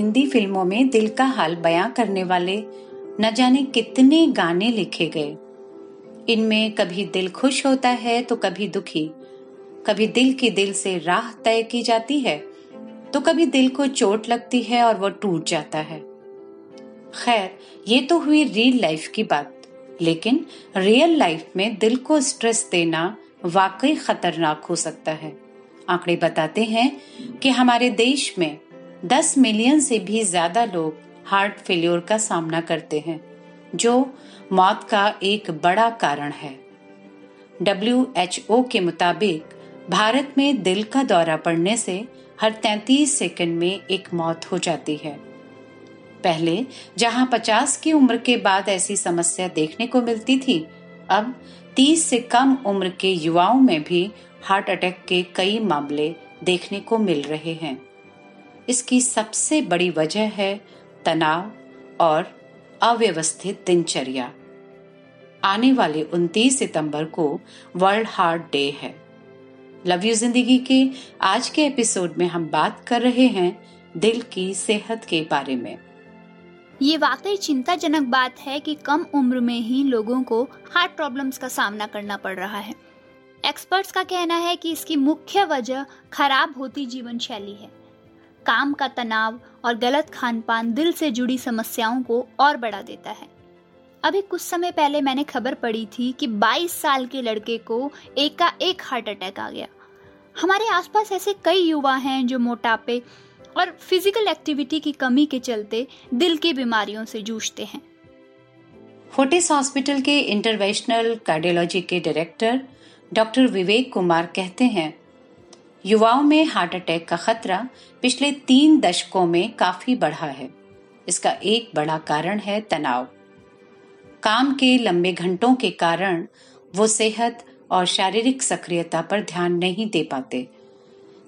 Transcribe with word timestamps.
हिंदी 0.00 0.26
फ़िल्मों 0.26 0.64
में 0.64 0.88
दिल 0.88 1.08
का 1.08 1.24
हाल 1.28 1.54
बयां 1.54 1.88
करने 1.90 2.22
वाले 2.24 2.56
न 3.20 3.30
जाने 3.36 3.62
कितने 3.64 4.26
गाने 4.26 4.68
लिखे 4.68 5.06
गए। 5.06 5.36
इनमें 6.28 6.72
कभी 6.72 7.04
दिल 7.04 7.28
खुश 7.30 7.64
होता 7.66 7.88
है 7.88 8.22
तो 8.22 8.36
कभी 8.36 8.68
दुखी। 8.68 9.04
कभी 9.86 10.06
दिल 10.06 10.32
की 10.32 10.50
दिल 10.50 10.72
से 10.72 10.96
राह 10.98 11.30
तय 11.44 11.62
की 11.62 11.82
जाती 11.82 12.18
है 12.20 12.36
तो 13.12 13.20
कभी 13.20 13.46
दिल 13.48 13.68
को 13.68 13.86
चोट 13.88 14.28
लगती 14.28 14.62
है 14.62 14.82
और 14.84 14.96
वो 14.96 15.08
टूट 15.10 15.44
जाता 15.46 15.78
है। 15.80 15.98
खैर, 17.14 17.50
ये 17.88 18.00
तो 18.00 18.18
हुई 18.18 18.42
रियल 18.44 18.80
लाइफ 18.80 19.06
की 19.08 19.22
बात, 19.24 19.52
लेकिन 20.00 20.44
रियल 20.76 21.16
लाइफ 21.16 21.52
में 21.56 21.76
दिल 21.78 21.96
को 21.98 22.20
स्ट्रेस 22.22 22.68
देना 22.72 23.16
वाकई 23.44 23.94
खतरनाक 23.96 24.64
हो 24.64 24.76
सकता 24.76 25.12
है। 25.12 25.36
आंकड़े 25.88 26.16
बताते 26.16 26.64
हैं 26.64 26.90
कि 27.42 27.48
हमारे 27.50 27.90
देश 27.98 28.34
में 28.38 28.58
10 29.04 29.38
मिलियन 29.38 29.80
से 29.80 29.98
भी 29.98 30.22
ज़्यादा 30.24 30.64
लोग 30.64 30.96
हार्ट 31.26 31.58
फेल्योर 31.58 32.00
का 32.00 32.18
सामना 32.18 32.60
करते 32.60 32.98
हैं, 32.98 33.20
जो 33.74 34.14
मौत 34.52 34.84
का 34.90 35.14
एक 35.22 35.50
बड़ा 35.50 35.88
कारण 35.90 36.32
है। 36.32 36.58
डब्ल्यूएचओ 37.62 38.62
के 38.62 38.80
मुताबिक, 38.80 39.44
भारत 39.90 40.34
में 40.38 40.62
दिल 40.62 40.82
का 40.82 41.02
दौरा 41.02 41.36
पड़ने 41.36 41.76
से 41.76 42.04
हर 42.40 42.52
33 42.52 43.18
सेकंड 43.18 43.58
में 43.58 43.86
एक 43.86 44.14
मौत 44.14 44.52
हो 44.52 44.58
जाती 44.58 44.96
है। 44.96 45.16
पहले, 46.24 46.66
जहाँ 46.98 47.28
50 47.32 47.76
की 47.76 47.92
उम्र 47.92 48.16
के 48.16 48.36
बाद 48.36 48.68
ऐसी 48.68 48.96
समस्या 48.96 49.48
देखने 49.48 49.86
को 49.86 50.02
मिलती 50.02 50.38
थी, 50.38 50.66
अब 51.10 51.34
30 51.76 52.04
से 52.04 52.18
कम 52.18 52.56
उम्र 52.66 52.88
के 52.88 53.12
युवाओं 53.12 53.60
में 53.60 53.82
भी 53.82 54.10
हार्ट 54.42 54.70
अटैक 54.70 55.04
के 55.08 55.22
कई 55.22 55.58
मामले 55.58 56.14
देखने 56.44 56.80
को 56.80 56.98
मिल 56.98 57.22
रहे 57.22 57.54
हैं। 57.54 57.89
इसकी 58.70 59.00
सबसे 59.00 59.62
बड़ी 59.62 59.90
वजह 59.90 60.28
है 60.28 60.60
तनाव 61.04 61.50
और 62.00 62.26
अव्यवस्थित 62.82 63.62
दिनचर्या। 63.66 64.30
आने 65.44 65.72
वाले 65.72 66.02
29 66.04 66.58
सितंबर 66.58 67.04
को 67.04 67.40
वर्ल्ड 67.76 68.08
हार्ट 68.08 68.42
डे 68.42 68.68
है। 68.80 68.94
लव 69.86 70.04
यू 70.04 70.14
ज़िंदगी 70.14 70.58
के 70.58 70.90
आज 71.20 71.48
के 71.48 71.66
एपिसोड 71.66 72.14
में 72.18 72.26
हम 72.26 72.48
बात 72.48 72.84
कर 72.88 73.02
रहे 73.02 73.26
हैं 73.26 73.50
दिल 73.96 74.20
की 74.22 74.52
सेहत 74.54 75.04
के 75.04 75.20
बारे 75.30 75.56
में। 75.56 75.78
ये 76.82 76.96
वाकई 76.96 77.36
चिंताजनक 77.36 78.02
बात 78.02 78.38
है 78.38 78.60
कि 78.60 78.74
कम 78.74 79.06
उम्र 79.14 79.40
में 79.40 79.58
ही 79.60 79.82
लोगों 79.84 80.22
को 80.22 80.42
हार्ट 80.74 80.96
प्रॉब्लम्स 80.96 81.38
का 81.38 81.48
सामना 81.48 81.86
करना 81.86 82.16
पड़ 82.16 82.36
रहा 82.36 82.58
है। 82.58 82.74
एक्सपर्ट्स 83.48 83.92
का 83.92 84.02
कहना 84.04 84.36
है 84.36 84.56
कि 84.56 84.72
इसकी 84.72 84.96
मुख्य 84.96 85.44
वजह 85.44 85.86
खराब 86.12 86.54
होती 86.58 86.86
जीवन 86.86 87.18
शैली 87.18 87.54
है। 87.54 87.79
काम 88.46 88.72
का 88.72 88.88
तनाव 88.88 89.40
और 89.64 89.74
गलत 89.74 90.10
खान 90.10 90.40
पान 90.40 90.72
दिल 90.74 90.92
से 90.92 91.10
जुड़ी 91.10 91.38
समस्याओं 91.38 92.02
को 92.02 92.26
और 92.40 92.56
बढ़ा 92.56 92.82
देता 92.82 93.10
है। 93.10 93.28
अभी 94.02 94.20
कुछ 94.20 94.40
समय 94.40 94.70
पहले 94.70 95.00
मैंने 95.00 95.24
खबर 95.24 95.54
पड़ी 95.54 95.86
थी 95.86 96.12
कि 96.12 96.26
22 96.26 96.72
साल 96.72 97.06
के 97.06 97.22
लड़के 97.22 97.58
को 97.58 97.90
एक 98.18 98.38
का 98.38 98.52
एक 98.62 98.82
हार्ट 98.82 99.08
अटैक 99.08 99.40
आ 99.40 99.50
गया। 99.50 99.66
हमारे 100.42 100.68
आसपास 100.68 101.12
ऐसे 101.12 101.34
कई 101.44 101.60
युवा 101.60 101.94
हैं 101.94 102.26
जो 102.26 102.38
मोटापे 102.38 103.02
और 103.56 103.70
फ़िज़िकल 103.80 104.28
एक्टिविटी 104.28 104.80
की 104.80 104.92
कमी 104.92 105.26
के 105.26 105.38
चलते 105.38 105.86
दिल 106.14 106.36
की 106.36 106.52
बीमारियों 106.52 107.04
से 107.04 107.22
जूझते 107.22 107.64
हैं। 107.64 107.80
फोर्टिस 109.10 109.50
हॉस्पिटल 109.50 110.00
के 110.00 110.18
इंटरवेंशनल 110.18 111.14
कार्डियोलॉजी 111.26 111.80
के 111.80 112.00
डायरेक्टर 112.00 112.60
डॉक्टर 113.12 113.46
विवेक 113.46 113.92
कुमार 113.92 114.26
कहते 114.26 114.64
हैं 114.64 114.99
युवाओं 115.86 116.22
में 116.22 116.44
हार्ट 116.44 116.74
अटैक 116.74 117.08
का 117.08 117.16
खतरा 117.16 117.68
पिछले 118.02 118.32
तीन 118.32 118.80
दशकों 118.80 119.26
में 119.26 119.52
काफ़ी 119.52 119.94
बढ़ा 119.96 120.26
है। 120.26 120.48
इसका 121.08 121.30
एक 121.30 121.70
बड़ा 121.74 121.98
कारण 121.98 122.38
है 122.38 122.60
तनाव। 122.60 123.08
काम 124.22 124.54
के 124.54 124.78
लंबे 124.78 125.12
घंटों 125.12 125.54
के 125.54 125.70
कारण 125.70 126.26
वो 126.76 126.86
सेहत 126.86 127.44
और 127.70 127.86
शारीरिक 127.86 128.42
सक्रियता 128.42 129.02
पर 129.02 129.20
ध्यान 129.20 129.52
नहीं 129.52 129.90
दे 129.90 130.02
पाते। 130.02 130.48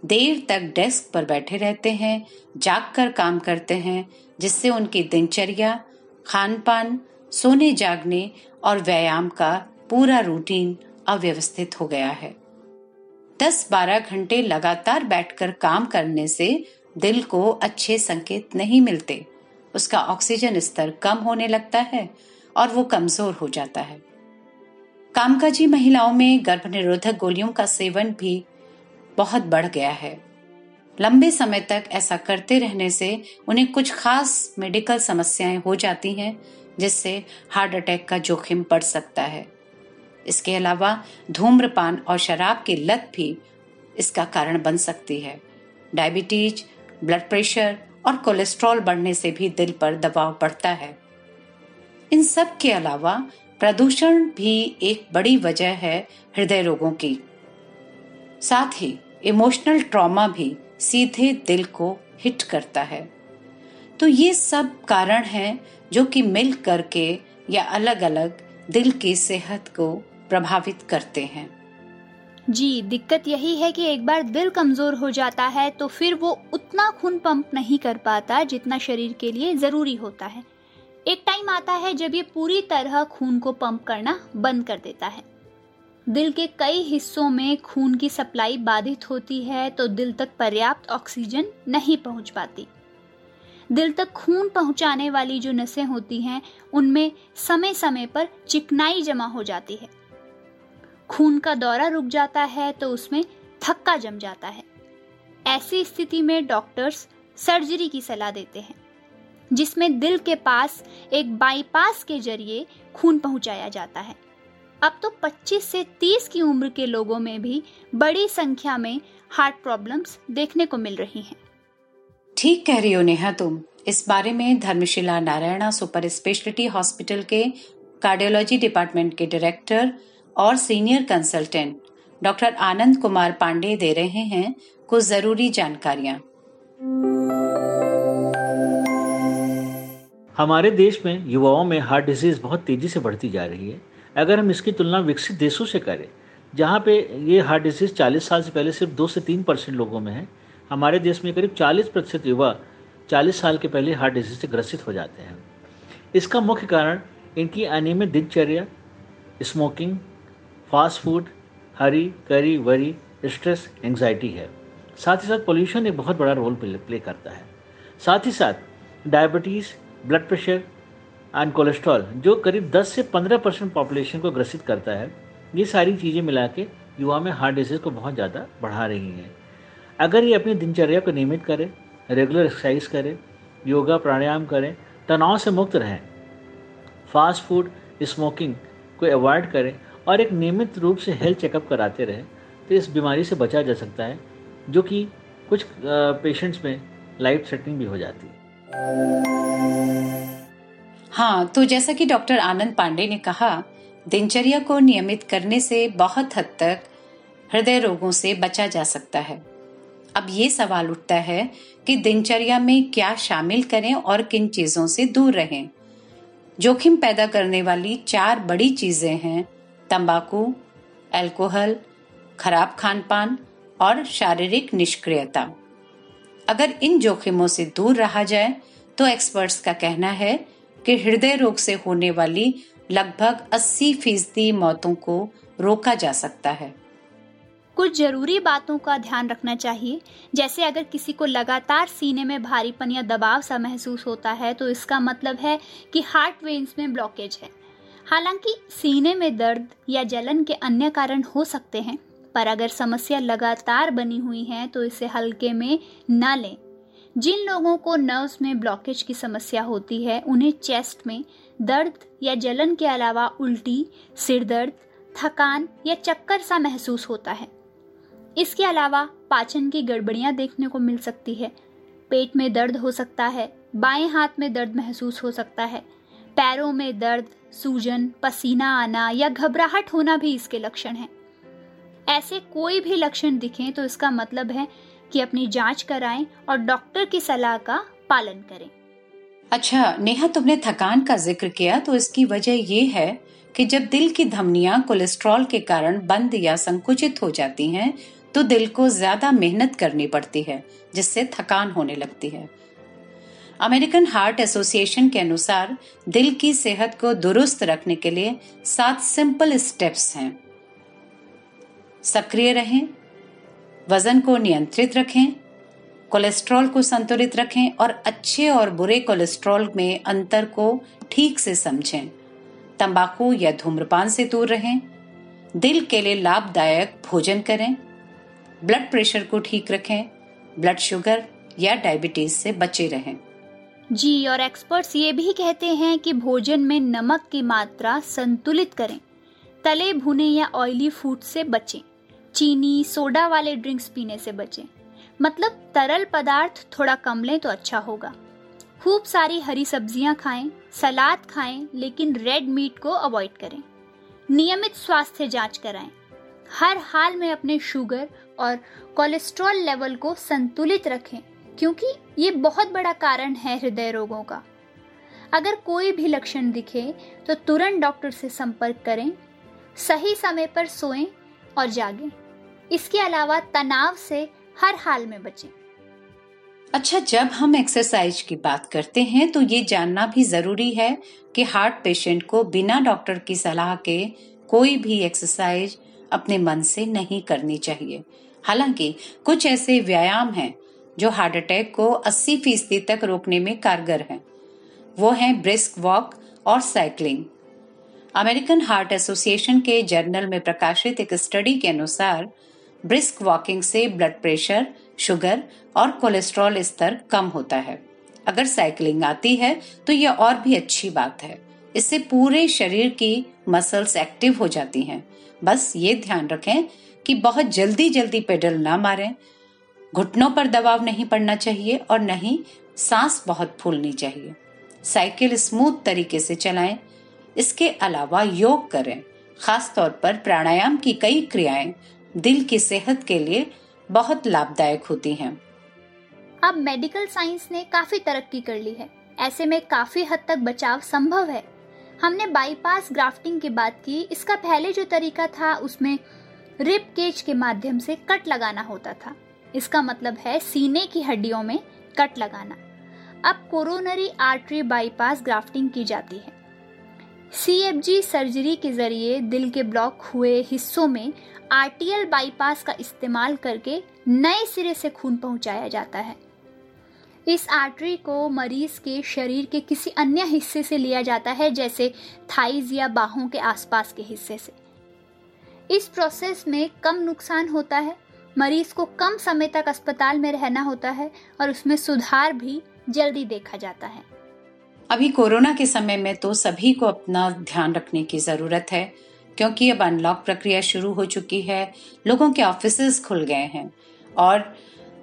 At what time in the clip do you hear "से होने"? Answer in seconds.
231.57-232.11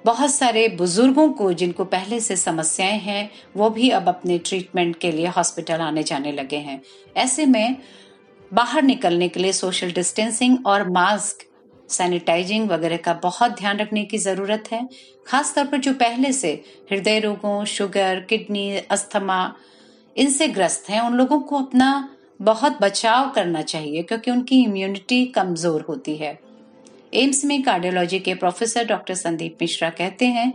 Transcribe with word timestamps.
बहुत 0.05 0.31
सारे 0.31 0.67
बुज़ुर्गों 0.69 1.29
को 1.29 1.51
जिनको 1.53 1.85
पहले 1.85 2.19
से 2.19 2.35
समस्याएँ 2.35 2.99
हैं, 2.99 3.29
वो 3.57 3.69
भी 3.69 3.89
अब 3.89 4.07
अपने 4.07 4.37
ट्रीटमेंट 4.39 4.95
के 4.95 5.11
लिए 5.11 5.27
हॉस्पिटल 5.27 5.81
आने 5.81 6.03
जाने 6.03 6.31
लगे 6.31 6.57
हैं। 6.57 6.81
ऐसे 7.17 7.45
में 7.45 7.77
बाहर 8.51 8.83
निकलने 8.83 9.27
के 9.29 9.39
लिए 9.39 9.51
सोशल 9.53 9.91
डिस्टेंसिंग 9.91 10.57
और 10.65 10.89
मास्क 10.89 11.45
सैनिटाइजिंग 11.89 12.69
वगैरह 12.69 12.97
का 12.97 13.13
बहुत 13.23 13.57
ध्यान 13.59 13.79
रखने 13.79 14.03
की 14.05 14.17
ज़रूरत 14.17 14.71
है। 14.71 14.87
खासतौर 15.27 15.65
पर 15.65 15.77
जो 15.77 15.93
पहले 15.95 16.31
से 16.33 16.51
हृदय 16.91 17.19
रोगों, 17.19 17.63
शुगर, 17.67 18.19
किडनी, 18.19 18.77
अस्थमा, 18.77 19.55
इनसे 20.15 20.47
ग्रस्त 20.49 20.89
हैं, 20.89 21.01
उन 21.01 21.13
लोगों 21.13 21.39
को 21.41 21.57
अपना 21.57 22.09
बहुत 22.41 22.77
बचाव 22.81 23.29
करना 23.29 23.61
चाहिए 23.63 24.03
क्योंकि 24.03 24.31
उनकी 24.31 24.61
इम्यूनिटी 24.63 25.25
कमज़ोर 25.25 25.81
होती 25.81 26.15
है। 26.15 26.37
एम्स 27.13 27.43
में 27.45 27.61
कार्डियोलॉजी 27.63 28.19
के 28.19 28.33
प्रोफेसर 28.35 28.85
डॉक्टर 28.85 29.15
संदीप 29.15 29.57
मिश्रा 29.61 29.89
कहते 29.91 30.25
हैं 30.27 30.53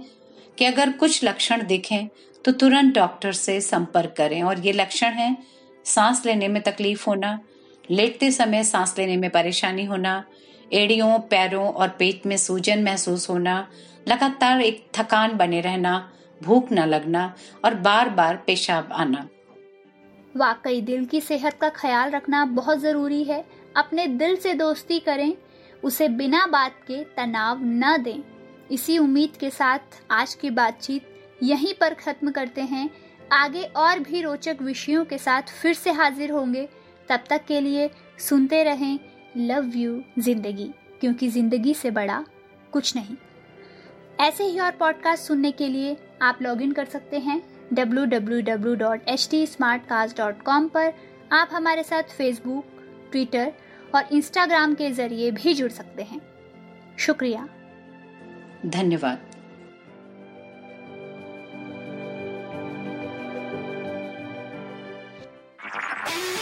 कि 0.58 0.64
अगर 0.64 0.90
कुछ 0.92 1.24
लक्षण 1.24 1.66
दिखें 1.66 2.06
तो 2.44 2.52
तुरंत 2.52 2.94
डॉक्टर 2.94 3.32
से 3.32 3.60
संपर्क 3.60 4.14
करें 4.16 4.42
और 4.42 4.58
ये 4.58 4.72
लक्षण 4.72 5.12
हैं, 5.12 5.36
सांस 5.84 6.22
लेने 6.26 6.48
में 6.48 6.62
तकलीफ़ 6.62 7.04
होना, 7.06 7.38
लेटते 7.90 8.30
समय 8.30 8.64
सांस 8.64 8.94
लेने 8.98 9.16
में 9.16 9.30
परेशानी 9.30 9.84
होना 9.84 10.22
एड़ियों, 10.72 11.18
पैरों 11.18 11.68
और 11.68 11.88
पेट 11.88 12.26
में 12.26 12.36
सूजन 12.36 12.82
महसूस 12.82 13.30
होना, 13.30 13.68
लगातार 14.08 14.60
एक 14.60 14.86
थकान 14.94 15.36
बने 15.36 15.60
रहना, 15.60 16.12
भूख 16.42 16.72
न 16.72 16.78
लगना 16.78 17.34
और 17.64 17.74
बार 17.74 18.08
बार 18.08 18.36
पेशाब 18.36 18.88
आना। 18.92 19.28
वाकई 20.36 20.80
दिल 20.80 21.04
की 21.04 21.20
सेहत 21.20 21.54
का 21.60 21.68
ख्याल 21.68 22.10
रखना 22.10 22.44
बहुत 22.44 22.78
ज़रूरी 22.78 23.24
है। 23.24 23.44
अपने 23.76 24.06
दिल 24.06 24.36
से 24.36 24.54
दोस्ती 24.54 24.98
करें, 25.00 25.36
उसे 25.84 26.08
बिना 26.08 26.46
बात 26.46 26.72
के 26.88 27.04
तनाव 27.04 27.58
न 27.62 28.02
दें। 28.02 28.22
इसी 28.70 28.98
उम्मीद 28.98 29.36
के 29.36 29.50
साथ 29.50 29.78
आज 30.10 30.34
की 30.34 30.50
बातचीत 30.50 31.08
यहीं 31.42 31.74
पर 31.74 31.94
खत्म 31.94 32.30
करते 32.30 32.60
हैं। 32.60 32.90
आगे 33.32 33.62
और 33.62 33.98
भी 33.98 34.22
रोचक 34.22 34.56
विषयों 34.62 35.04
के 35.04 35.18
साथ 35.18 35.42
फिर 35.42 35.74
से 35.74 35.92
हाजिर 35.92 36.30
होंगे। 36.30 36.68
तब 37.08 37.24
तक 37.30 37.44
के 37.44 37.60
लिए 37.60 37.90
सुनते 38.18 38.62
रहें 38.64 38.98
लव 39.36 39.76
यू 39.76 40.02
ज़िंदगी, 40.18 40.70
क्योंकि 41.00 41.28
ज़िंदगी 41.28 41.74
से 41.74 41.90
बड़ा 41.90 42.24
कुछ 42.72 42.96
नहीं। 42.96 43.16
ऐसे 44.20 44.44
ही 44.44 44.60
और 44.60 44.70
पॉडकास्ट 44.70 45.24
सुनने 45.24 45.52
के 45.52 45.68
लिए 45.68 45.96
आप 46.22 46.38
लॉग 46.42 46.62
इन 46.62 46.72
कर 46.72 46.84
सकते 46.84 47.18
हैं 47.18 47.42
www.htsmartcast.com 47.74 50.68
पर। 50.68 50.92
आप 51.32 51.48
हमारे 51.52 51.82
साथ 51.82 52.02
फेसबुक 52.18 52.64
ट्विटर 53.12 53.52
और 53.94 54.04
इंस्टाग्राम 54.12 54.74
के 54.74 54.90
ज़रिए 54.90 55.30
भी 55.30 55.54
जुड़ 55.54 55.70
सकते 55.70 56.02
हैं। 56.02 56.20
शुक्रिया। 56.98 57.48
धन्यवाद। 58.66 59.18